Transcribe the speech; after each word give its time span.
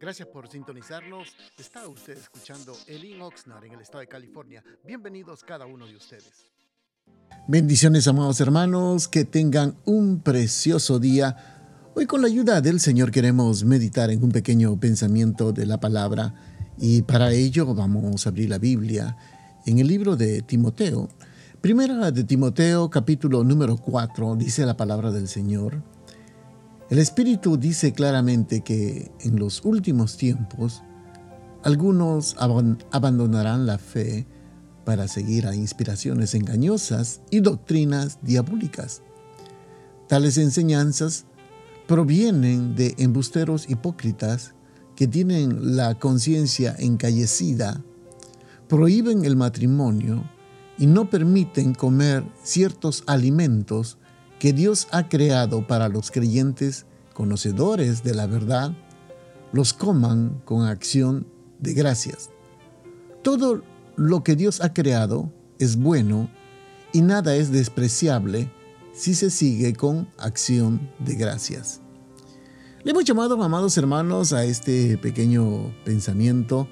Gracias 0.00 0.28
por 0.28 0.48
sintonizarnos. 0.48 1.28
Está 1.58 1.86
usted 1.86 2.18
escuchando 2.18 2.76
Elin 2.86 3.20
Oxnard 3.22 3.64
en 3.64 3.72
el 3.74 3.80
estado 3.80 4.00
de 4.00 4.08
California. 4.08 4.62
Bienvenidos 4.84 5.44
cada 5.44 5.66
uno 5.66 5.86
de 5.86 5.96
ustedes. 5.96 6.52
Bendiciones, 7.46 8.08
amados 8.08 8.40
hermanos, 8.40 9.08
que 9.08 9.24
tengan 9.24 9.76
un 9.84 10.20
precioso 10.20 10.98
día. 10.98 11.36
Hoy 11.94 12.06
con 12.06 12.22
la 12.22 12.28
ayuda 12.28 12.60
del 12.60 12.80
Señor 12.80 13.10
queremos 13.10 13.64
meditar 13.64 14.10
en 14.10 14.24
un 14.24 14.32
pequeño 14.32 14.78
pensamiento 14.80 15.52
de 15.52 15.66
la 15.66 15.78
palabra 15.78 16.34
y 16.78 17.02
para 17.02 17.32
ello 17.32 17.74
vamos 17.74 18.26
a 18.26 18.30
abrir 18.30 18.48
la 18.48 18.58
Biblia 18.58 19.16
en 19.66 19.78
el 19.78 19.86
libro 19.86 20.16
de 20.16 20.42
Timoteo. 20.42 21.08
Primera 21.60 22.10
de 22.10 22.24
Timoteo 22.24 22.90
capítulo 22.90 23.44
número 23.44 23.76
4 23.76 24.36
dice 24.36 24.66
la 24.66 24.76
palabra 24.76 25.10
del 25.10 25.28
Señor. 25.28 25.82
El 26.92 26.98
Espíritu 26.98 27.56
dice 27.56 27.94
claramente 27.94 28.60
que 28.60 29.10
en 29.20 29.38
los 29.38 29.64
últimos 29.64 30.18
tiempos 30.18 30.82
algunos 31.62 32.36
abandonarán 32.38 33.64
la 33.64 33.78
fe 33.78 34.26
para 34.84 35.08
seguir 35.08 35.46
a 35.46 35.56
inspiraciones 35.56 36.34
engañosas 36.34 37.22
y 37.30 37.40
doctrinas 37.40 38.18
diabólicas. 38.20 39.00
Tales 40.06 40.36
enseñanzas 40.36 41.24
provienen 41.86 42.74
de 42.74 42.94
embusteros 42.98 43.70
hipócritas 43.70 44.52
que 44.94 45.08
tienen 45.08 45.74
la 45.76 45.98
conciencia 45.98 46.76
encallecida, 46.78 47.82
prohíben 48.68 49.24
el 49.24 49.34
matrimonio 49.34 50.30
y 50.76 50.88
no 50.88 51.08
permiten 51.08 51.72
comer 51.72 52.22
ciertos 52.42 53.02
alimentos 53.06 53.96
que 54.42 54.52
Dios 54.52 54.88
ha 54.90 55.08
creado 55.08 55.68
para 55.68 55.88
los 55.88 56.10
creyentes 56.10 56.84
conocedores 57.14 58.02
de 58.02 58.12
la 58.12 58.26
verdad, 58.26 58.76
los 59.52 59.72
coman 59.72 60.42
con 60.44 60.66
acción 60.66 61.28
de 61.60 61.74
gracias. 61.74 62.30
Todo 63.22 63.62
lo 63.94 64.24
que 64.24 64.34
Dios 64.34 64.60
ha 64.60 64.74
creado 64.74 65.32
es 65.60 65.76
bueno 65.76 66.28
y 66.92 67.02
nada 67.02 67.36
es 67.36 67.52
despreciable 67.52 68.50
si 68.92 69.14
se 69.14 69.30
sigue 69.30 69.74
con 69.74 70.08
acción 70.18 70.90
de 70.98 71.14
gracias. 71.14 71.80
Le 72.82 72.90
hemos 72.90 73.04
llamado, 73.04 73.40
amados 73.40 73.78
hermanos, 73.78 74.32
a 74.32 74.44
este 74.44 74.98
pequeño 74.98 75.72
pensamiento. 75.84 76.66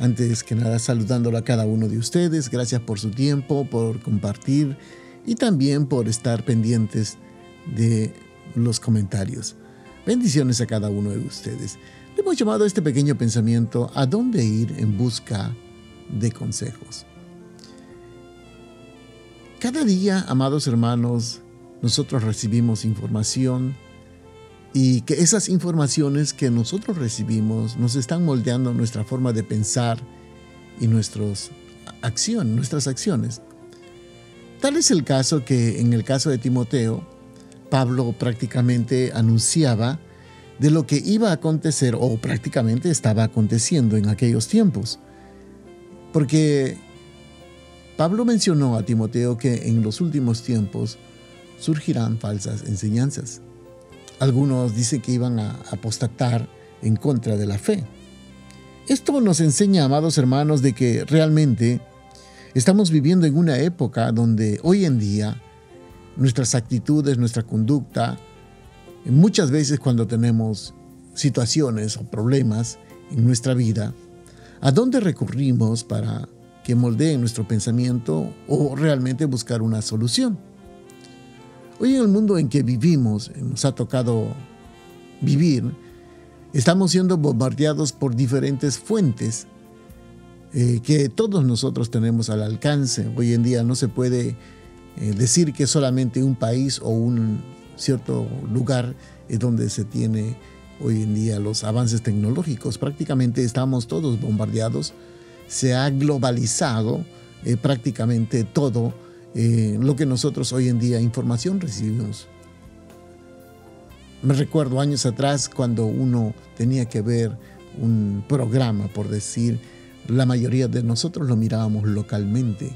Antes 0.00 0.42
que 0.42 0.56
nada, 0.56 0.80
saludándolo 0.80 1.38
a 1.38 1.44
cada 1.44 1.64
uno 1.64 1.86
de 1.86 1.96
ustedes. 1.96 2.50
Gracias 2.50 2.80
por 2.80 2.98
su 2.98 3.12
tiempo, 3.12 3.68
por 3.70 4.02
compartir 4.02 4.76
y 5.28 5.34
también 5.34 5.84
por 5.84 6.08
estar 6.08 6.42
pendientes 6.42 7.18
de 7.76 8.14
los 8.54 8.80
comentarios. 8.80 9.56
Bendiciones 10.06 10.62
a 10.62 10.66
cada 10.66 10.88
uno 10.88 11.10
de 11.10 11.18
ustedes. 11.18 11.78
Le 12.16 12.22
hemos 12.22 12.38
llamado 12.38 12.64
a 12.64 12.66
este 12.66 12.80
pequeño 12.80 13.14
pensamiento 13.18 13.90
a 13.94 14.06
dónde 14.06 14.42
ir 14.42 14.74
en 14.78 14.96
busca 14.96 15.54
de 16.18 16.32
consejos. 16.32 17.04
Cada 19.58 19.84
día, 19.84 20.24
amados 20.28 20.66
hermanos, 20.66 21.42
nosotros 21.82 22.22
recibimos 22.22 22.86
información 22.86 23.76
y 24.72 25.02
que 25.02 25.14
esas 25.20 25.50
informaciones 25.50 26.32
que 26.32 26.50
nosotros 26.50 26.96
recibimos 26.96 27.76
nos 27.76 27.96
están 27.96 28.24
moldeando 28.24 28.72
nuestra 28.72 29.04
forma 29.04 29.34
de 29.34 29.42
pensar 29.42 29.98
y 30.80 30.86
nuestros 30.86 31.50
acción, 32.00 32.56
nuestras 32.56 32.86
acciones. 32.86 33.42
Tal 34.60 34.76
es 34.76 34.90
el 34.90 35.04
caso 35.04 35.44
que 35.44 35.80
en 35.80 35.92
el 35.92 36.02
caso 36.02 36.30
de 36.30 36.38
Timoteo, 36.38 37.06
Pablo 37.70 38.12
prácticamente 38.18 39.12
anunciaba 39.14 40.00
de 40.58 40.70
lo 40.70 40.86
que 40.86 41.00
iba 41.04 41.30
a 41.30 41.34
acontecer 41.34 41.94
o 41.98 42.16
prácticamente 42.16 42.90
estaba 42.90 43.22
aconteciendo 43.22 43.96
en 43.96 44.08
aquellos 44.08 44.48
tiempos. 44.48 44.98
Porque 46.12 46.76
Pablo 47.96 48.24
mencionó 48.24 48.76
a 48.76 48.82
Timoteo 48.82 49.38
que 49.38 49.68
en 49.68 49.82
los 49.82 50.00
últimos 50.00 50.42
tiempos 50.42 50.98
surgirán 51.60 52.18
falsas 52.18 52.64
enseñanzas. 52.66 53.40
Algunos 54.18 54.74
dicen 54.74 55.00
que 55.00 55.12
iban 55.12 55.38
a 55.38 55.52
apostatar 55.70 56.48
en 56.82 56.96
contra 56.96 57.36
de 57.36 57.46
la 57.46 57.58
fe. 57.58 57.84
Esto 58.88 59.20
nos 59.20 59.40
enseña, 59.40 59.84
amados 59.84 60.18
hermanos, 60.18 60.62
de 60.62 60.72
que 60.72 61.04
realmente 61.04 61.80
Estamos 62.54 62.90
viviendo 62.90 63.26
en 63.26 63.36
una 63.36 63.58
época 63.58 64.10
donde 64.10 64.58
hoy 64.62 64.86
en 64.86 64.98
día 64.98 65.40
nuestras 66.16 66.54
actitudes, 66.54 67.18
nuestra 67.18 67.42
conducta, 67.42 68.18
muchas 69.04 69.50
veces 69.50 69.78
cuando 69.78 70.06
tenemos 70.06 70.72
situaciones 71.14 71.98
o 71.98 72.04
problemas 72.04 72.78
en 73.10 73.24
nuestra 73.24 73.52
vida, 73.52 73.92
¿a 74.62 74.72
dónde 74.72 74.98
recurrimos 75.00 75.84
para 75.84 76.26
que 76.64 76.74
moldeen 76.74 77.20
nuestro 77.20 77.46
pensamiento 77.46 78.32
o 78.48 78.74
realmente 78.74 79.26
buscar 79.26 79.60
una 79.60 79.82
solución? 79.82 80.38
Hoy 81.80 81.96
en 81.96 82.00
el 82.00 82.08
mundo 82.08 82.38
en 82.38 82.48
que 82.48 82.62
vivimos, 82.62 83.30
nos 83.36 83.66
ha 83.66 83.72
tocado 83.72 84.34
vivir, 85.20 85.70
estamos 86.54 86.92
siendo 86.92 87.18
bombardeados 87.18 87.92
por 87.92 88.16
diferentes 88.16 88.78
fuentes 88.78 89.46
eh, 90.54 90.80
que 90.82 91.10
todos 91.10 91.44
nosotros 91.44 91.90
tenemos 91.90 92.30
al 92.30 92.42
alcance. 92.42 93.10
Hoy 93.16 93.34
en 93.34 93.42
día 93.42 93.62
no 93.62 93.74
se 93.74 93.88
puede 93.88 94.36
eh, 94.96 95.12
decir 95.14 95.52
que 95.52 95.66
solamente 95.66 96.22
un 96.22 96.36
país 96.36 96.80
o 96.82 96.88
un 96.88 97.42
cierto 97.76 98.26
lugar 98.50 98.94
es 99.28 99.38
donde 99.38 99.68
se 99.68 99.84
tiene 99.84 100.36
hoy 100.80 101.02
en 101.02 101.14
día 101.14 101.38
los 101.38 101.64
avances 101.64 102.02
tecnológicos. 102.02 102.78
Prácticamente 102.78 103.44
estamos 103.44 103.88
todos 103.88 104.18
bombardeados. 104.20 104.94
Se 105.48 105.74
ha 105.74 105.90
globalizado 105.90 107.04
eh, 107.44 107.56
prácticamente 107.56 108.44
todo 108.44 108.94
lo 109.34 109.94
que 109.94 110.04
nosotros 110.04 110.52
hoy 110.52 110.68
en 110.68 110.80
día 110.80 111.00
información 111.00 111.60
recibimos. 111.60 112.26
Me 114.20 114.34
recuerdo 114.34 114.80
años 114.80 115.06
atrás 115.06 115.48
cuando 115.48 115.86
uno 115.86 116.34
tenía 116.56 116.86
que 116.86 117.02
ver 117.02 117.38
un 117.80 118.24
programa, 118.26 118.88
por 118.88 119.08
decir, 119.08 119.60
la 120.08 120.26
mayoría 120.26 120.68
de 120.68 120.82
nosotros 120.82 121.28
lo 121.28 121.36
mirábamos 121.36 121.84
localmente. 121.84 122.72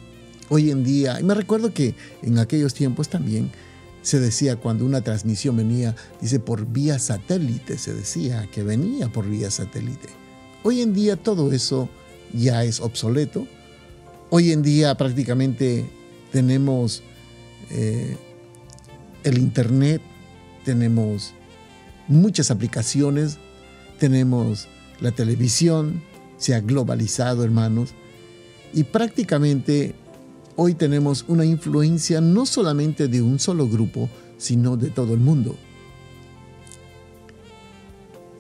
Hoy 0.49 0.71
en 0.71 0.85
día, 0.85 1.19
y 1.19 1.25
me 1.25 1.35
recuerdo 1.35 1.73
que 1.73 1.95
en 2.23 2.39
aquellos 2.39 2.75
tiempos 2.75 3.09
también 3.09 3.51
se 4.03 4.21
decía 4.21 4.57
cuando 4.57 4.85
una 4.85 5.01
transmisión 5.01 5.57
venía, 5.57 5.97
dice 6.21 6.41
por 6.41 6.67
vía 6.67 6.99
satélite, 6.99 7.79
se 7.79 7.95
decía 7.95 8.49
que 8.53 8.63
venía 8.63 9.09
por 9.09 9.29
vía 9.29 9.51
satélite. 9.51 10.09
Hoy 10.63 10.83
en 10.83 10.93
día 10.93 11.17
todo 11.17 11.53
eso 11.53 11.89
ya 12.33 12.65
es 12.65 12.81
obsoleto. 12.81 13.47
Hoy 14.31 14.53
en 14.53 14.63
día 14.63 14.95
prácticamente 14.97 15.89
tenemos 16.33 17.03
eh, 17.71 18.17
el 19.25 19.39
Internet, 19.39 20.03
tenemos 20.65 21.33
muchas 22.09 22.51
aplicaciones, 22.51 23.39
tenemos 23.99 24.69
la 25.01 25.13
televisión, 25.13 26.03
se 26.43 26.57
ha 26.57 26.61
globalizado, 26.61 27.45
hermanos, 27.45 27.95
y 28.75 28.83
prácticamente 28.83 29.95
hoy 30.57 30.75
tenemos 30.75 31.25
una 31.29 31.45
influencia 31.45 32.21
no 32.21 32.47
solamente 32.47 33.07
de 33.07 33.23
un 33.23 33.39
solo 33.39 33.69
grupo, 33.69 34.11
sino 34.39 34.77
de 34.77 34.91
todo 34.91 35.15
el 35.15 35.21
mundo. 35.21 35.55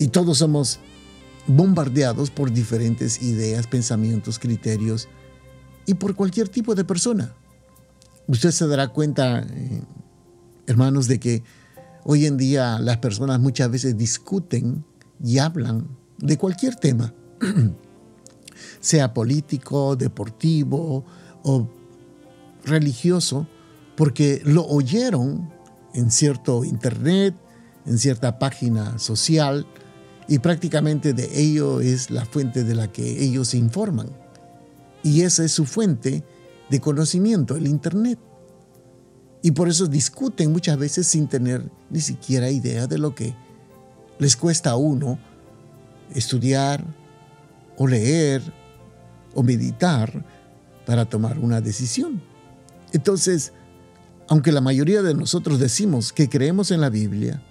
Y 0.01 0.09
todos 0.09 0.39
somos 0.39 0.81
bombardeados 1.47 2.31
por 2.31 2.51
diferentes 2.51 3.23
ideas, 3.23 3.69
pensamientos, 3.69 4.41
criterios 4.41 5.09
y 5.87 5.95
por 5.95 6.17
cualquier 6.17 6.49
tipo 6.49 6.75
de 6.75 6.84
persona. 6.84 7.37
Usted 8.27 8.51
se 8.51 8.67
dará 8.67 8.89
cuenta, 8.89 9.47
eh, 9.49 9.83
hermanos, 10.67 11.07
de 11.07 11.21
que 11.21 11.45
hoy 12.03 12.27
en 12.27 12.37
día 12.37 12.81
las 12.81 12.97
personas 12.97 13.39
muchas 13.39 13.71
veces 13.71 13.97
discuten 13.97 14.84
y 15.23 15.39
hablan 15.39 15.87
de 16.19 16.37
cualquier 16.37 16.75
tema. 16.75 17.15
sea 18.80 19.14
político, 19.14 19.97
deportivo 19.97 21.04
o 21.42 21.68
religioso, 22.64 23.47
porque 23.97 24.41
lo 24.44 24.66
oyeron 24.66 25.50
en 25.94 26.10
cierto 26.10 26.64
internet, 26.64 27.34
en 27.86 27.98
cierta 27.98 28.38
página 28.38 28.98
social, 28.98 29.66
y 30.28 30.38
prácticamente 30.38 31.12
de 31.12 31.28
ello 31.38 31.80
es 31.80 32.10
la 32.10 32.24
fuente 32.24 32.64
de 32.64 32.74
la 32.74 32.91
que 32.91 33.22
ellos 33.22 33.48
se 33.48 33.59
informan. 33.59 34.09
Y 35.03 35.22
esa 35.22 35.44
es 35.44 35.53
su 35.53 35.66
fuente 35.66 36.24
de 36.70 36.80
conocimiento, 36.80 37.56
el 37.56 37.66
internet. 37.66 38.18
Y 39.42 39.50
por 39.50 39.68
eso 39.68 39.88
discuten 39.88 40.53
muchas 40.53 40.78
veces 40.78 41.09
sin 41.09 41.26
tener 41.26 41.68
ni 41.91 42.00
siquiera 42.00 42.50
idea 42.50 42.86
de 42.86 42.98
lo 42.98 43.14
que 43.14 43.34
les 44.18 44.36
cuesta 44.36 44.70
a 44.70 44.76
uno 44.76 45.18
estudiar 46.14 46.84
o 47.77 47.86
leer 47.86 48.42
o 49.34 49.42
meditar 49.42 50.24
para 50.86 51.04
tomar 51.04 51.39
una 51.39 51.60
decisión. 51.60 52.22
Entonces, 52.92 53.53
aunque 54.28 54.53
la 54.53 54.60
mayoría 54.60 55.03
de 55.03 55.15
nosotros 55.15 55.59
decimos 55.59 56.13
que 56.13 56.28
creemos 56.28 56.71
en 56.71 56.80
la 56.80 56.91
Biblia, 56.91 57.42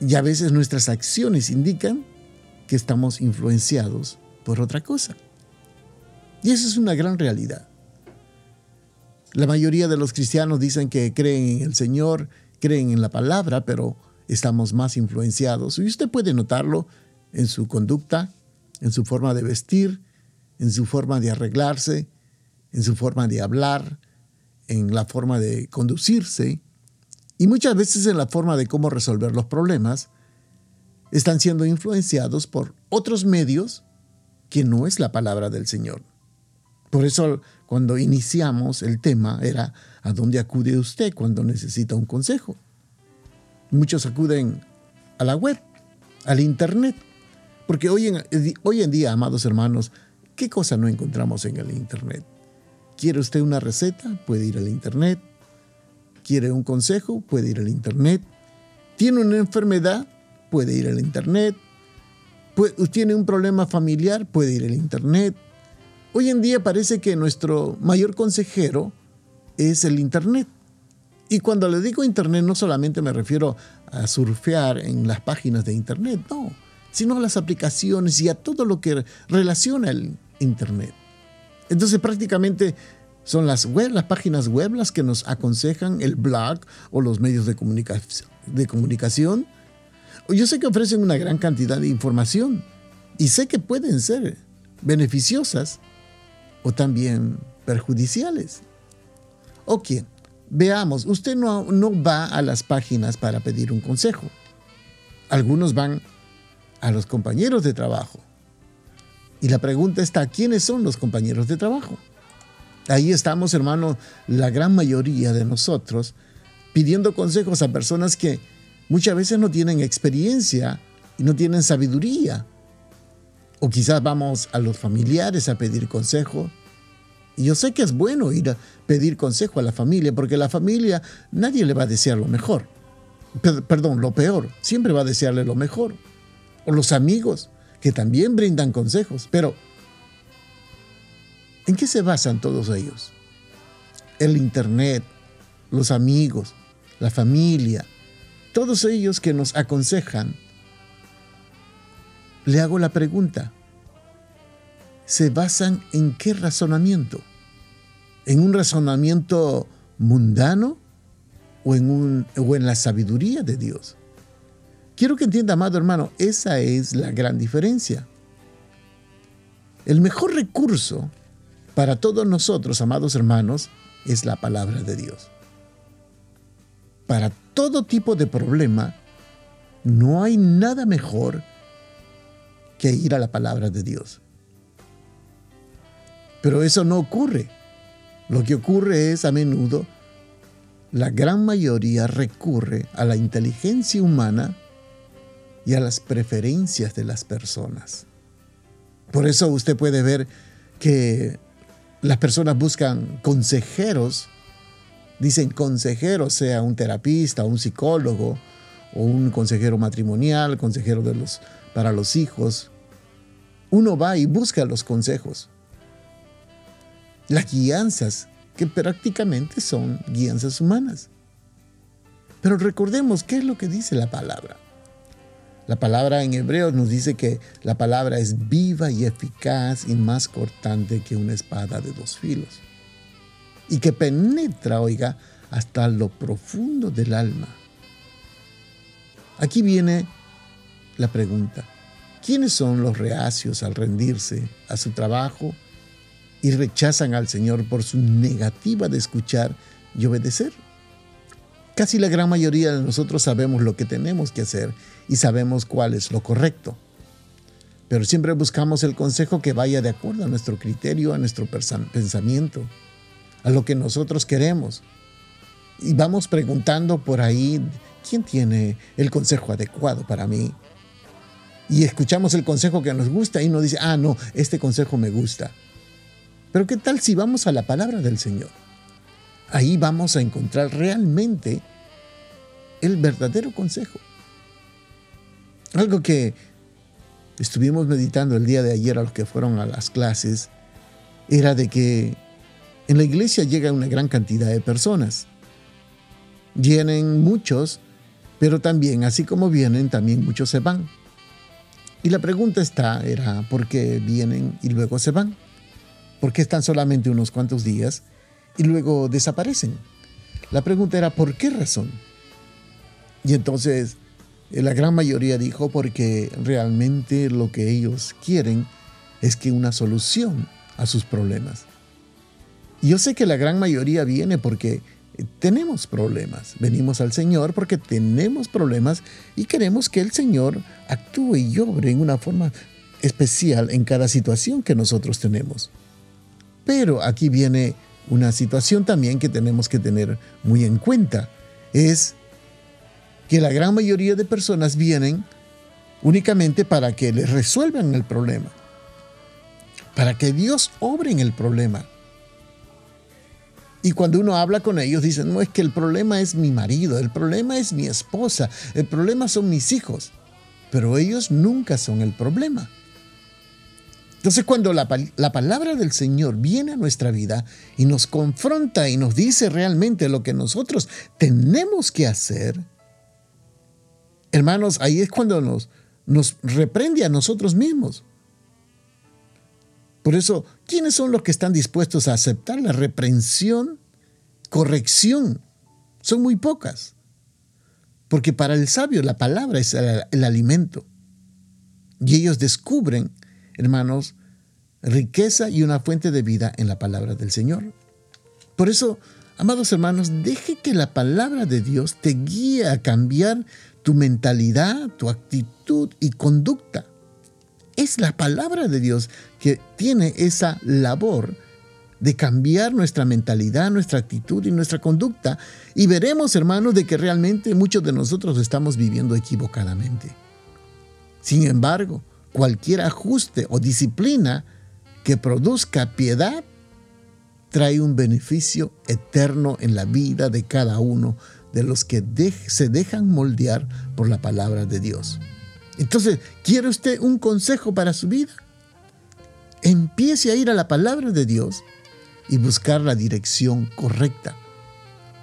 Y 0.00 0.14
a 0.14 0.22
veces 0.22 0.52
nuestras 0.52 0.88
acciones 0.88 1.50
indican 1.50 2.04
que 2.68 2.76
estamos 2.76 3.20
influenciados 3.20 4.18
por 4.44 4.60
otra 4.60 4.80
cosa. 4.80 5.16
Y 6.42 6.52
eso 6.52 6.68
es 6.68 6.76
una 6.76 6.94
gran 6.94 7.18
realidad. 7.18 7.68
La 9.32 9.46
mayoría 9.46 9.88
de 9.88 9.96
los 9.96 10.12
cristianos 10.12 10.60
dicen 10.60 10.88
que 10.88 11.12
creen 11.12 11.58
en 11.58 11.62
el 11.62 11.74
Señor, 11.74 12.28
creen 12.60 12.90
en 12.90 13.00
la 13.00 13.08
palabra, 13.08 13.64
pero 13.64 13.96
estamos 14.28 14.72
más 14.72 14.96
influenciados. 14.96 15.78
Y 15.78 15.86
usted 15.86 16.08
puede 16.08 16.32
notarlo 16.32 16.86
en 17.32 17.48
su 17.48 17.66
conducta, 17.66 18.32
en 18.80 18.92
su 18.92 19.04
forma 19.04 19.34
de 19.34 19.42
vestir, 19.42 20.02
en 20.58 20.70
su 20.70 20.86
forma 20.86 21.20
de 21.20 21.30
arreglarse, 21.30 22.08
en 22.72 22.82
su 22.82 22.96
forma 22.96 23.28
de 23.28 23.40
hablar, 23.40 23.98
en 24.66 24.94
la 24.94 25.04
forma 25.04 25.38
de 25.38 25.68
conducirse 25.68 26.60
y 27.38 27.46
muchas 27.46 27.76
veces 27.76 28.06
en 28.06 28.18
la 28.18 28.26
forma 28.26 28.56
de 28.56 28.66
cómo 28.66 28.90
resolver 28.90 29.32
los 29.32 29.46
problemas, 29.46 30.10
están 31.12 31.40
siendo 31.40 31.64
influenciados 31.64 32.46
por 32.46 32.74
otros 32.90 33.24
medios 33.24 33.84
que 34.50 34.64
no 34.64 34.86
es 34.86 34.98
la 35.00 35.12
palabra 35.12 35.48
del 35.48 35.66
Señor. 35.66 36.02
Por 36.90 37.04
eso 37.04 37.40
cuando 37.66 37.96
iniciamos 37.96 38.82
el 38.82 39.00
tema 39.00 39.38
era 39.42 39.72
¿a 40.02 40.12
dónde 40.12 40.38
acude 40.38 40.78
usted 40.78 41.14
cuando 41.14 41.44
necesita 41.44 41.94
un 41.94 42.06
consejo? 42.06 42.56
Muchos 43.70 44.04
acuden 44.04 44.60
a 45.18 45.24
la 45.24 45.36
web, 45.36 45.60
al 46.24 46.40
Internet, 46.40 46.96
porque 47.68 47.90
hoy 47.90 48.06
en, 48.06 48.24
hoy 48.62 48.82
en 48.82 48.90
día, 48.90 49.12
amados 49.12 49.44
hermanos, 49.44 49.92
¿qué 50.34 50.48
cosa 50.48 50.78
no 50.78 50.88
encontramos 50.88 51.44
en 51.44 51.58
el 51.58 51.70
Internet? 51.70 52.24
¿Quiere 52.96 53.20
usted 53.20 53.42
una 53.42 53.60
receta? 53.60 54.18
Puede 54.26 54.46
ir 54.46 54.56
al 54.56 54.68
Internet. 54.68 55.18
¿Quiere 56.24 56.50
un 56.50 56.62
consejo? 56.62 57.20
Puede 57.20 57.50
ir 57.50 57.58
al 57.58 57.68
Internet. 57.68 58.22
¿Tiene 58.96 59.20
una 59.20 59.36
enfermedad? 59.36 60.06
Puede 60.50 60.72
ir 60.72 60.88
al 60.88 60.98
Internet. 60.98 61.56
¿Tiene 62.90 63.14
un 63.14 63.26
problema 63.26 63.66
familiar? 63.66 64.24
Puede 64.24 64.54
ir 64.54 64.64
al 64.64 64.72
Internet. 64.72 65.36
Hoy 66.14 66.30
en 66.30 66.40
día 66.40 66.64
parece 66.64 67.00
que 67.00 67.16
nuestro 67.16 67.76
mayor 67.82 68.14
consejero 68.14 68.92
es 69.58 69.84
el 69.84 70.00
Internet. 70.00 70.48
Y 71.28 71.40
cuando 71.40 71.68
le 71.68 71.82
digo 71.82 72.02
Internet 72.02 72.44
no 72.44 72.54
solamente 72.54 73.02
me 73.02 73.12
refiero 73.12 73.58
a 73.92 74.06
surfear 74.06 74.78
en 74.78 75.06
las 75.06 75.20
páginas 75.20 75.66
de 75.66 75.74
Internet, 75.74 76.20
no, 76.30 76.50
sino 76.90 77.16
a 77.16 77.20
las 77.20 77.36
aplicaciones 77.36 78.20
y 78.20 78.28
a 78.28 78.34
todo 78.34 78.64
lo 78.64 78.80
que 78.80 79.04
relaciona 79.28 79.90
el 79.90 80.16
Internet. 80.40 80.94
Entonces 81.68 81.98
prácticamente 81.98 82.74
son 83.24 83.46
las 83.46 83.66
web, 83.66 83.92
las 83.92 84.04
páginas 84.04 84.48
web 84.48 84.74
las 84.74 84.90
que 84.90 85.02
nos 85.02 85.26
aconsejan 85.28 86.00
el 86.00 86.16
blog 86.16 86.60
o 86.90 87.00
los 87.00 87.20
medios 87.20 87.44
de, 87.44 87.54
de 88.46 88.66
comunicación. 88.66 89.46
Yo 90.28 90.46
sé 90.46 90.58
que 90.58 90.66
ofrecen 90.66 91.02
una 91.02 91.16
gran 91.16 91.38
cantidad 91.38 91.78
de 91.78 91.88
información 91.88 92.64
y 93.18 93.28
sé 93.28 93.46
que 93.46 93.58
pueden 93.58 94.00
ser 94.00 94.38
beneficiosas 94.82 95.80
o 96.62 96.72
también 96.72 97.38
perjudiciales. 97.64 98.60
Ok, 99.64 99.88
veamos, 100.48 101.04
usted 101.04 101.36
no, 101.36 101.64
no 101.64 102.02
va 102.02 102.26
a 102.26 102.40
las 102.40 102.62
páginas 102.62 103.16
para 103.16 103.40
pedir 103.40 103.72
un 103.72 103.80
consejo. 103.80 104.30
Algunos 105.28 105.74
van 105.74 106.00
a 106.80 106.90
los 106.90 107.06
compañeros 107.06 107.62
de 107.62 107.74
trabajo 107.74 108.20
y 109.40 109.48
la 109.48 109.58
pregunta 109.58 110.02
está, 110.02 110.26
¿quiénes 110.26 110.64
son 110.64 110.82
los 110.82 110.96
compañeros 110.96 111.46
de 111.46 111.56
trabajo? 111.56 111.96
Ahí 112.88 113.12
estamos, 113.12 113.54
hermano, 113.54 113.96
la 114.26 114.50
gran 114.50 114.74
mayoría 114.74 115.32
de 115.32 115.44
nosotros 115.44 116.14
pidiendo 116.72 117.14
consejos 117.14 117.62
a 117.62 117.68
personas 117.68 118.16
que 118.16 118.40
muchas 118.88 119.14
veces 119.14 119.38
no 119.38 119.50
tienen 119.50 119.80
experiencia 119.80 120.80
y 121.18 121.22
no 121.22 121.36
tienen 121.36 121.62
sabiduría. 121.62 122.46
O 123.60 123.68
quizás 123.68 124.02
vamos 124.02 124.48
a 124.52 124.58
los 124.58 124.76
familiares 124.78 125.48
a 125.48 125.58
pedir 125.58 125.88
consejo. 125.88 126.50
Y 127.36 127.44
yo 127.44 127.54
sé 127.54 127.72
que 127.72 127.82
es 127.82 127.92
bueno 127.92 128.32
ir 128.32 128.50
a 128.50 128.56
pedir 128.86 129.16
consejo 129.16 129.60
a 129.60 129.62
la 129.62 129.72
familia, 129.72 130.12
porque 130.12 130.36
la 130.36 130.48
familia 130.48 131.02
nadie 131.30 131.64
le 131.64 131.74
va 131.74 131.84
a 131.84 131.86
desear 131.86 132.18
lo 132.18 132.26
mejor. 132.26 132.66
Perdón, 133.68 134.00
lo 134.00 134.12
peor. 134.12 134.48
Siempre 134.62 134.92
va 134.92 135.02
a 135.02 135.04
desearle 135.04 135.44
lo 135.44 135.54
mejor. 135.54 135.94
O 136.64 136.72
los 136.72 136.92
amigos 136.92 137.50
que 137.80 137.92
también 137.92 138.36
brindan 138.36 138.72
consejos, 138.72 139.28
pero 139.30 139.54
¿en 141.66 141.76
qué 141.76 141.86
se 141.86 142.02
basan 142.02 142.40
todos 142.40 142.68
ellos? 142.70 143.12
El 144.18 144.36
Internet, 144.36 145.04
los 145.70 145.90
amigos, 145.90 146.54
la 146.98 147.10
familia, 147.10 147.84
todos 148.52 148.84
ellos 148.84 149.20
que 149.20 149.34
nos 149.34 149.54
aconsejan. 149.56 150.34
Le 152.44 152.60
hago 152.60 152.78
la 152.78 152.88
pregunta, 152.88 153.52
¿se 155.04 155.30
basan 155.30 155.84
en 155.92 156.14
qué 156.14 156.34
razonamiento? 156.34 157.20
¿En 158.26 158.40
un 158.40 158.52
razonamiento 158.52 159.68
mundano 159.98 160.78
o 161.64 161.74
en, 161.74 162.26
o 162.36 162.56
en 162.56 162.66
la 162.66 162.74
sabiduría 162.74 163.42
de 163.42 163.56
Dios? 163.56 163.97
Quiero 164.98 165.14
que 165.14 165.26
entienda, 165.26 165.52
amado 165.52 165.78
hermano, 165.78 166.10
esa 166.18 166.58
es 166.58 166.96
la 166.96 167.12
gran 167.12 167.38
diferencia. 167.38 168.04
El 169.86 170.00
mejor 170.00 170.34
recurso 170.34 171.08
para 171.76 171.94
todos 171.94 172.26
nosotros, 172.26 172.80
amados 172.80 173.14
hermanos, 173.14 173.70
es 174.06 174.24
la 174.24 174.34
palabra 174.34 174.82
de 174.82 174.96
Dios. 174.96 175.28
Para 177.06 177.30
todo 177.54 177.84
tipo 177.84 178.16
de 178.16 178.26
problema, 178.26 178.96
no 179.84 180.24
hay 180.24 180.36
nada 180.36 180.84
mejor 180.84 181.44
que 182.76 182.90
ir 182.90 183.14
a 183.14 183.20
la 183.20 183.28
palabra 183.28 183.70
de 183.70 183.84
Dios. 183.84 184.20
Pero 186.42 186.64
eso 186.64 186.82
no 186.82 186.98
ocurre. 186.98 187.48
Lo 188.28 188.42
que 188.42 188.56
ocurre 188.56 189.12
es 189.12 189.24
a 189.24 189.30
menudo, 189.30 189.86
la 190.90 191.10
gran 191.10 191.44
mayoría 191.44 192.08
recurre 192.08 192.86
a 192.94 193.04
la 193.04 193.14
inteligencia 193.14 194.02
humana 194.02 194.56
y 195.68 195.74
a 195.74 195.80
las 195.80 196.00
preferencias 196.00 196.94
de 196.94 197.04
las 197.04 197.24
personas. 197.24 198.06
Por 199.12 199.28
eso 199.28 199.48
usted 199.48 199.76
puede 199.76 200.00
ver 200.00 200.26
que 200.78 201.38
las 202.00 202.16
personas 202.16 202.56
buscan 202.56 203.20
consejeros, 203.22 204.30
dicen 205.18 205.50
consejeros, 205.50 206.32
sea 206.32 206.62
un 206.62 206.74
terapista, 206.74 207.44
un 207.44 207.58
psicólogo, 207.58 208.38
o 208.94 209.02
un 209.02 209.30
consejero 209.30 209.76
matrimonial, 209.76 210.56
consejero 210.56 211.02
de 211.02 211.14
los, 211.14 211.42
para 211.74 211.92
los 211.92 212.16
hijos. 212.16 212.70
Uno 213.68 213.98
va 213.98 214.16
y 214.16 214.24
busca 214.24 214.64
los 214.64 214.82
consejos. 214.84 215.50
Las 217.28 217.52
guianzas, 217.52 218.28
que 218.56 218.66
prácticamente 218.66 219.60
son 219.60 220.00
guianzas 220.08 220.62
humanas. 220.62 221.10
Pero 222.40 222.56
recordemos 222.56 223.22
qué 223.22 223.36
es 223.36 223.44
lo 223.44 223.58
que 223.58 223.68
dice 223.68 223.96
la 223.96 224.10
palabra. 224.10 224.56
La 225.68 225.76
palabra 225.76 226.24
en 226.24 226.32
hebreo 226.32 226.72
nos 226.72 226.88
dice 226.88 227.12
que 227.12 227.40
la 227.62 227.76
palabra 227.76 228.18
es 228.18 228.48
viva 228.48 228.90
y 228.90 229.04
eficaz 229.04 229.86
y 229.86 229.94
más 229.94 230.26
cortante 230.26 231.02
que 231.02 231.14
una 231.14 231.34
espada 231.34 231.82
de 231.82 231.92
dos 231.92 232.16
filos. 232.16 232.58
Y 233.68 233.78
que 233.78 233.92
penetra, 233.92 234.80
oiga, 234.80 235.18
hasta 235.50 235.86
lo 235.88 236.08
profundo 236.08 236.90
del 236.90 237.12
alma. 237.12 237.48
Aquí 239.36 239.60
viene 239.60 240.06
la 240.96 241.08
pregunta. 241.08 241.64
¿Quiénes 242.24 242.54
son 242.54 242.80
los 242.80 242.96
reacios 242.96 243.62
al 243.62 243.74
rendirse 243.74 244.48
a 244.68 244.78
su 244.78 244.92
trabajo 244.92 245.54
y 246.40 246.50
rechazan 246.52 247.12
al 247.12 247.28
Señor 247.28 247.68
por 247.68 247.82
su 247.82 247.98
negativa 247.98 248.88
de 248.88 248.96
escuchar 248.96 249.54
y 249.94 250.06
obedecer? 250.06 250.50
Casi 251.78 252.00
la 252.00 252.08
gran 252.08 252.28
mayoría 252.28 252.72
de 252.72 252.82
nosotros 252.82 253.22
sabemos 253.22 253.62
lo 253.62 253.76
que 253.76 253.84
tenemos 253.84 254.32
que 254.32 254.40
hacer 254.40 254.74
y 255.08 255.14
sabemos 255.14 255.64
cuál 255.64 255.94
es 255.94 256.10
lo 256.10 256.24
correcto. 256.24 256.76
Pero 257.86 258.04
siempre 258.04 258.32
buscamos 258.32 258.82
el 258.82 258.96
consejo 258.96 259.40
que 259.40 259.52
vaya 259.52 259.80
de 259.80 259.90
acuerdo 259.90 260.24
a 260.24 260.26
nuestro 260.26 260.58
criterio, 260.58 261.14
a 261.14 261.18
nuestro 261.18 261.46
pensamiento, 261.46 262.64
a 263.44 263.50
lo 263.50 263.64
que 263.64 263.76
nosotros 263.76 264.26
queremos. 264.26 264.82
Y 265.78 265.92
vamos 265.92 266.26
preguntando 266.26 266.98
por 266.98 267.20
ahí, 267.20 267.64
¿quién 268.10 268.24
tiene 268.24 268.76
el 268.96 269.12
consejo 269.12 269.52
adecuado 269.52 270.04
para 270.04 270.26
mí? 270.26 270.52
Y 271.68 271.84
escuchamos 271.84 272.34
el 272.34 272.42
consejo 272.42 272.82
que 272.82 272.92
nos 272.92 273.08
gusta 273.08 273.40
y 273.40 273.48
nos 273.48 273.62
dice, 273.62 273.78
ah, 273.80 273.96
no, 273.96 274.16
este 274.34 274.58
consejo 274.58 274.96
me 274.96 275.10
gusta. 275.10 275.52
Pero 276.50 276.66
¿qué 276.66 276.76
tal 276.76 276.98
si 276.98 277.14
vamos 277.14 277.46
a 277.46 277.52
la 277.52 277.62
palabra 277.62 278.00
del 278.00 278.18
Señor? 278.18 278.50
Ahí 279.50 279.76
vamos 279.76 280.16
a 280.16 280.20
encontrar 280.20 280.72
realmente 280.72 281.60
el 282.80 282.96
verdadero 282.96 283.52
consejo. 283.52 283.98
Algo 285.74 286.02
que 286.02 286.34
estuvimos 287.38 287.86
meditando 287.86 288.36
el 288.36 288.46
día 288.46 288.62
de 288.62 288.72
ayer 288.72 288.98
a 288.98 289.02
los 289.02 289.12
que 289.12 289.26
fueron 289.26 289.58
a 289.58 289.66
las 289.66 289.90
clases 289.90 290.48
era 291.28 291.54
de 291.54 291.68
que 291.68 292.16
en 292.88 292.96
la 292.96 293.04
iglesia 293.04 293.44
llega 293.44 293.72
una 293.72 293.86
gran 293.86 294.08
cantidad 294.08 294.48
de 294.48 294.60
personas. 294.60 295.26
Vienen 296.54 297.20
muchos 297.20 297.80
Pero 298.38 298.60
también, 298.60 299.02
así 299.02 299.24
como 299.24 299.50
vienen, 299.50 299.88
también 299.88 300.24
muchos 300.24 300.50
se 300.50 300.60
van. 300.60 300.88
Y 302.02 302.10
la 302.10 302.20
pregunta 302.20 302.60
está, 302.60 303.00
era, 303.04 303.42
¿por 303.48 303.66
qué 303.66 303.98
vienen 303.98 304.58
y 304.62 304.68
luego 304.68 304.98
se 305.00 305.10
van? 305.10 305.34
¿Por 306.20 306.32
qué 306.32 306.42
están 306.42 306.62
solamente 306.62 307.10
unos 307.10 307.32
cuantos 307.32 307.64
días 307.64 308.02
y 308.58 308.64
luego 308.64 309.08
desaparecen? 309.08 309.78
La 310.50 310.62
pregunta 310.62 310.98
era, 310.98 311.10
¿por 311.10 311.34
qué 311.34 311.48
razón? 311.48 311.90
Y 313.24 313.34
entonces 313.34 313.96
eh, 314.50 314.62
la 314.62 314.74
gran 314.74 314.94
mayoría 314.94 315.38
dijo 315.38 315.68
porque 315.70 316.30
realmente 316.42 317.30
lo 317.30 317.50
que 317.50 317.70
ellos 317.70 318.14
quieren 318.24 318.66
es 319.22 319.36
que 319.36 319.52
una 319.52 319.72
solución 319.72 320.48
a 320.76 320.86
sus 320.86 321.04
problemas. 321.04 321.64
Yo 322.80 322.98
sé 322.98 323.14
que 323.14 323.26
la 323.26 323.36
gran 323.36 323.58
mayoría 323.58 324.04
viene 324.04 324.38
porque 324.38 324.80
tenemos 325.40 325.86
problemas. 325.86 326.54
Venimos 326.60 327.00
al 327.00 327.12
Señor 327.12 327.52
porque 327.52 327.76
tenemos 327.76 328.48
problemas 328.48 329.02
y 329.34 329.46
queremos 329.46 329.88
que 329.88 330.00
el 330.00 330.12
Señor 330.12 330.62
actúe 330.88 331.36
y 331.36 331.58
obre 331.58 331.90
en 331.90 332.00
una 332.00 332.18
forma 332.18 332.52
especial 333.02 333.70
en 333.70 333.84
cada 333.84 334.08
situación 334.08 334.62
que 334.62 334.74
nosotros 334.74 335.18
tenemos. 335.18 335.70
Pero 336.64 337.02
aquí 337.02 337.28
viene 337.28 337.74
una 338.10 338.32
situación 338.32 338.84
también 338.84 339.18
que 339.18 339.28
tenemos 339.28 339.68
que 339.68 339.78
tener 339.78 340.18
muy 340.42 340.64
en 340.64 340.78
cuenta. 340.78 341.28
Es 341.72 342.14
que 343.28 343.40
la 343.40 343.50
gran 343.52 343.74
mayoría 343.74 344.14
de 344.14 344.24
personas 344.24 344.76
vienen 344.76 345.24
únicamente 346.02 346.64
para 346.64 346.92
que 346.92 347.12
les 347.12 347.30
resuelvan 347.30 347.94
el 347.94 348.04
problema. 348.04 348.50
Para 349.94 350.16
que 350.16 350.32
Dios 350.32 350.70
obre 350.80 351.10
en 351.10 351.20
el 351.20 351.32
problema. 351.32 351.84
Y 353.82 353.92
cuando 353.92 354.18
uno 354.18 354.36
habla 354.36 354.60
con 354.60 354.78
ellos, 354.78 355.02
dicen, 355.02 355.32
no 355.32 355.40
es 355.40 355.48
que 355.48 355.60
el 355.60 355.70
problema 355.70 356.20
es 356.20 356.34
mi 356.34 356.50
marido, 356.50 356.98
el 356.98 357.10
problema 357.10 357.58
es 357.58 357.72
mi 357.72 357.86
esposa, 357.86 358.50
el 358.74 358.86
problema 358.86 359.28
son 359.28 359.48
mis 359.48 359.72
hijos. 359.72 360.10
Pero 360.70 360.98
ellos 360.98 361.30
nunca 361.30 361.78
son 361.78 362.02
el 362.02 362.12
problema. 362.12 362.68
Entonces 364.18 364.44
cuando 364.44 364.72
la, 364.72 364.86
la, 365.16 365.32
palabra 365.32 365.74
del 365.74 365.92
Señor 365.92 366.36
viene 366.36 366.72
a 366.72 366.76
nuestra 366.76 367.10
vida 367.10 367.44
y 367.76 367.86
nos 367.86 368.06
confronta 368.06 368.88
y 368.88 368.96
nos 368.96 369.14
dice 369.14 369.48
realmente 369.48 370.08
lo 370.08 370.22
que 370.22 370.34
nosotros 370.34 370.88
tenemos 371.18 371.90
que 371.90 372.06
hacer, 372.06 372.60
hermanos, 374.32 374.78
ahí 374.80 375.00
es 375.00 375.08
cuando 375.08 375.40
nos, 375.40 375.68
nos 376.04 376.36
reprende 376.42 377.04
a 377.04 377.08
nosotros 377.08 377.54
mismos. 377.54 378.04
Por 380.02 380.14
eso, 380.14 380.44
¿quiénes 380.66 380.94
son 380.94 381.12
los 381.12 381.22
que 381.22 381.30
están 381.30 381.52
dispuestos 381.52 382.08
a 382.08 382.14
aceptar 382.14 382.60
la 382.60 382.72
reprensión, 382.72 383.78
corrección? 384.48 385.42
Son 386.00 386.22
muy 386.22 386.36
pocas. 386.36 386.94
Porque 388.08 388.32
para 388.32 388.54
el 388.54 388.68
sabio 388.68 389.02
la 389.02 389.18
palabra 389.18 389.58
es 389.58 389.74
el, 389.74 390.24
alimento. 390.24 390.86
Y 392.00 392.16
ellos 392.16 392.38
descubren, 392.38 393.10
hermanos, 393.58 394.14
riqueza 394.82 395.50
y 395.50 395.62
una 395.62 395.80
fuente 395.80 396.10
de 396.10 396.22
vida 396.22 396.52
en 396.56 396.68
la 396.68 396.78
palabra 396.78 397.14
del 397.14 397.30
Señor. 397.30 397.74
Por 398.56 398.68
eso, 398.68 398.98
amados 399.36 399.72
hermanos, 399.72 400.10
deje 400.22 400.56
que 400.56 400.74
la 400.74 400.94
palabra 400.94 401.44
de 401.44 401.60
Dios 401.60 401.96
te 402.00 402.10
guíe 402.10 402.66
a 402.68 402.80
cambiar 402.80 403.44
tu 403.82 403.94
mentalidad, 403.94 404.88
tu 404.96 405.10
actitud 405.10 405.90
y 406.00 406.10
conducta. 406.10 406.86
Es 407.76 408.00
la 408.00 408.16
palabra 408.16 408.68
de 408.68 408.80
Dios 408.80 409.10
que 409.38 409.60
tiene 409.76 410.14
esa 410.16 410.58
labor 410.62 411.36
de 412.00 412.14
cambiar 412.14 412.74
nuestra 412.74 413.04
mentalidad, 413.04 413.70
nuestra 413.70 413.98
actitud 413.98 414.44
y 414.44 414.50
nuestra 414.50 414.80
conducta. 414.80 415.38
Y 415.74 415.86
veremos, 415.86 416.34
hermanos, 416.36 416.74
de 416.74 416.84
que 416.84 416.96
realmente 416.96 417.54
muchos 417.54 417.82
de 417.82 417.92
nosotros 417.92 418.38
estamos 418.38 418.76
viviendo 418.76 419.16
equivocadamente. 419.16 420.08
Sin 421.20 421.44
embargo, 421.44 422.02
cualquier 422.32 422.80
ajuste 422.80 423.46
o 423.50 423.58
disciplina 423.58 424.44
que 425.04 425.16
produzca 425.16 425.96
piedad 425.96 426.44
trae 427.50 427.80
un 427.80 427.96
beneficio 427.96 428.72
eterno 428.86 429.56
en 429.60 429.74
la 429.74 429.84
vida 429.84 430.28
de 430.28 430.42
cada 430.42 430.78
uno 430.78 431.16
de 431.52 431.62
los 431.62 431.84
que 431.84 432.02
se 432.46 432.68
dejan 432.68 433.08
moldear 433.08 433.66
por 433.96 434.08
la 434.08 434.20
palabra 434.20 434.66
de 434.66 434.80
Dios. 434.80 435.18
Entonces, 435.78 436.18
¿quiere 436.42 436.68
usted 436.68 437.00
un 437.00 437.18
consejo 437.18 437.72
para 437.72 437.92
su 437.92 438.08
vida? 438.08 438.32
Empiece 439.62 440.30
a 440.30 440.36
ir 440.36 440.50
a 440.50 440.54
la 440.54 440.68
palabra 440.68 441.10
de 441.10 441.24
Dios 441.24 441.62
y 442.28 442.36
buscar 442.36 442.80
la 442.80 442.94
dirección 442.94 443.70
correcta. 443.74 444.36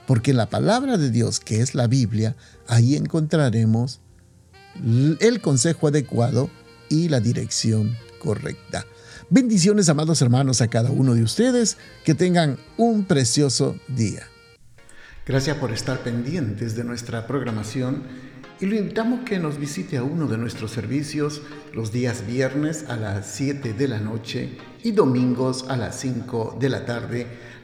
Porque 0.08 0.32
en 0.32 0.38
la 0.38 0.50
palabra 0.50 0.98
de 0.98 1.10
Dios, 1.12 1.40
que 1.40 1.62
es 1.62 1.76
la 1.76 1.88
Biblia, 1.88 2.36
ahí 2.68 2.96
encontraremos 2.96 4.02
el 5.20 5.42
consejo 5.42 5.88
adecuado 5.88 6.50
y 6.90 7.10
la 7.10 7.20
dirección 7.20 7.96
correcta. 8.20 8.86
Bendiciones, 9.30 9.90
amados 9.90 10.22
hermanos, 10.22 10.62
a 10.62 10.68
cada 10.68 10.92
uno 10.92 11.16
de 11.16 11.24
ustedes. 11.24 11.78
Que 12.04 12.14
tengan 12.14 12.58
un 12.78 13.06
precioso 13.06 13.76
día. 13.88 14.28
Gracias 15.26 15.58
por 15.58 15.72
estar 15.72 16.00
pendientes 16.00 16.76
de 16.76 16.84
nuestra 16.84 17.26
programación 17.26 18.04
y 18.60 18.68
lo 18.68 18.76
invitamos 18.76 19.22
que 19.26 19.40
nos 19.40 19.58
visite 19.58 19.98
a 19.98 20.04
uno 20.04 20.28
de 20.28 20.38
nuestros 20.38 20.72
servicios 20.72 21.42
los 21.74 21.92
días 21.92 22.26
viernes 22.26 22.86
a 22.88 22.96
las 22.96 23.28
7 23.28 23.74
de 23.74 23.88
la 23.88 24.00
noche 24.00 24.58
y 24.84 24.92
domingos 24.92 25.66
a 25.68 25.76
las 25.76 26.00
5 26.00 26.58
de 26.60 26.70
la 26.70 26.86
tarde. 26.86 27.28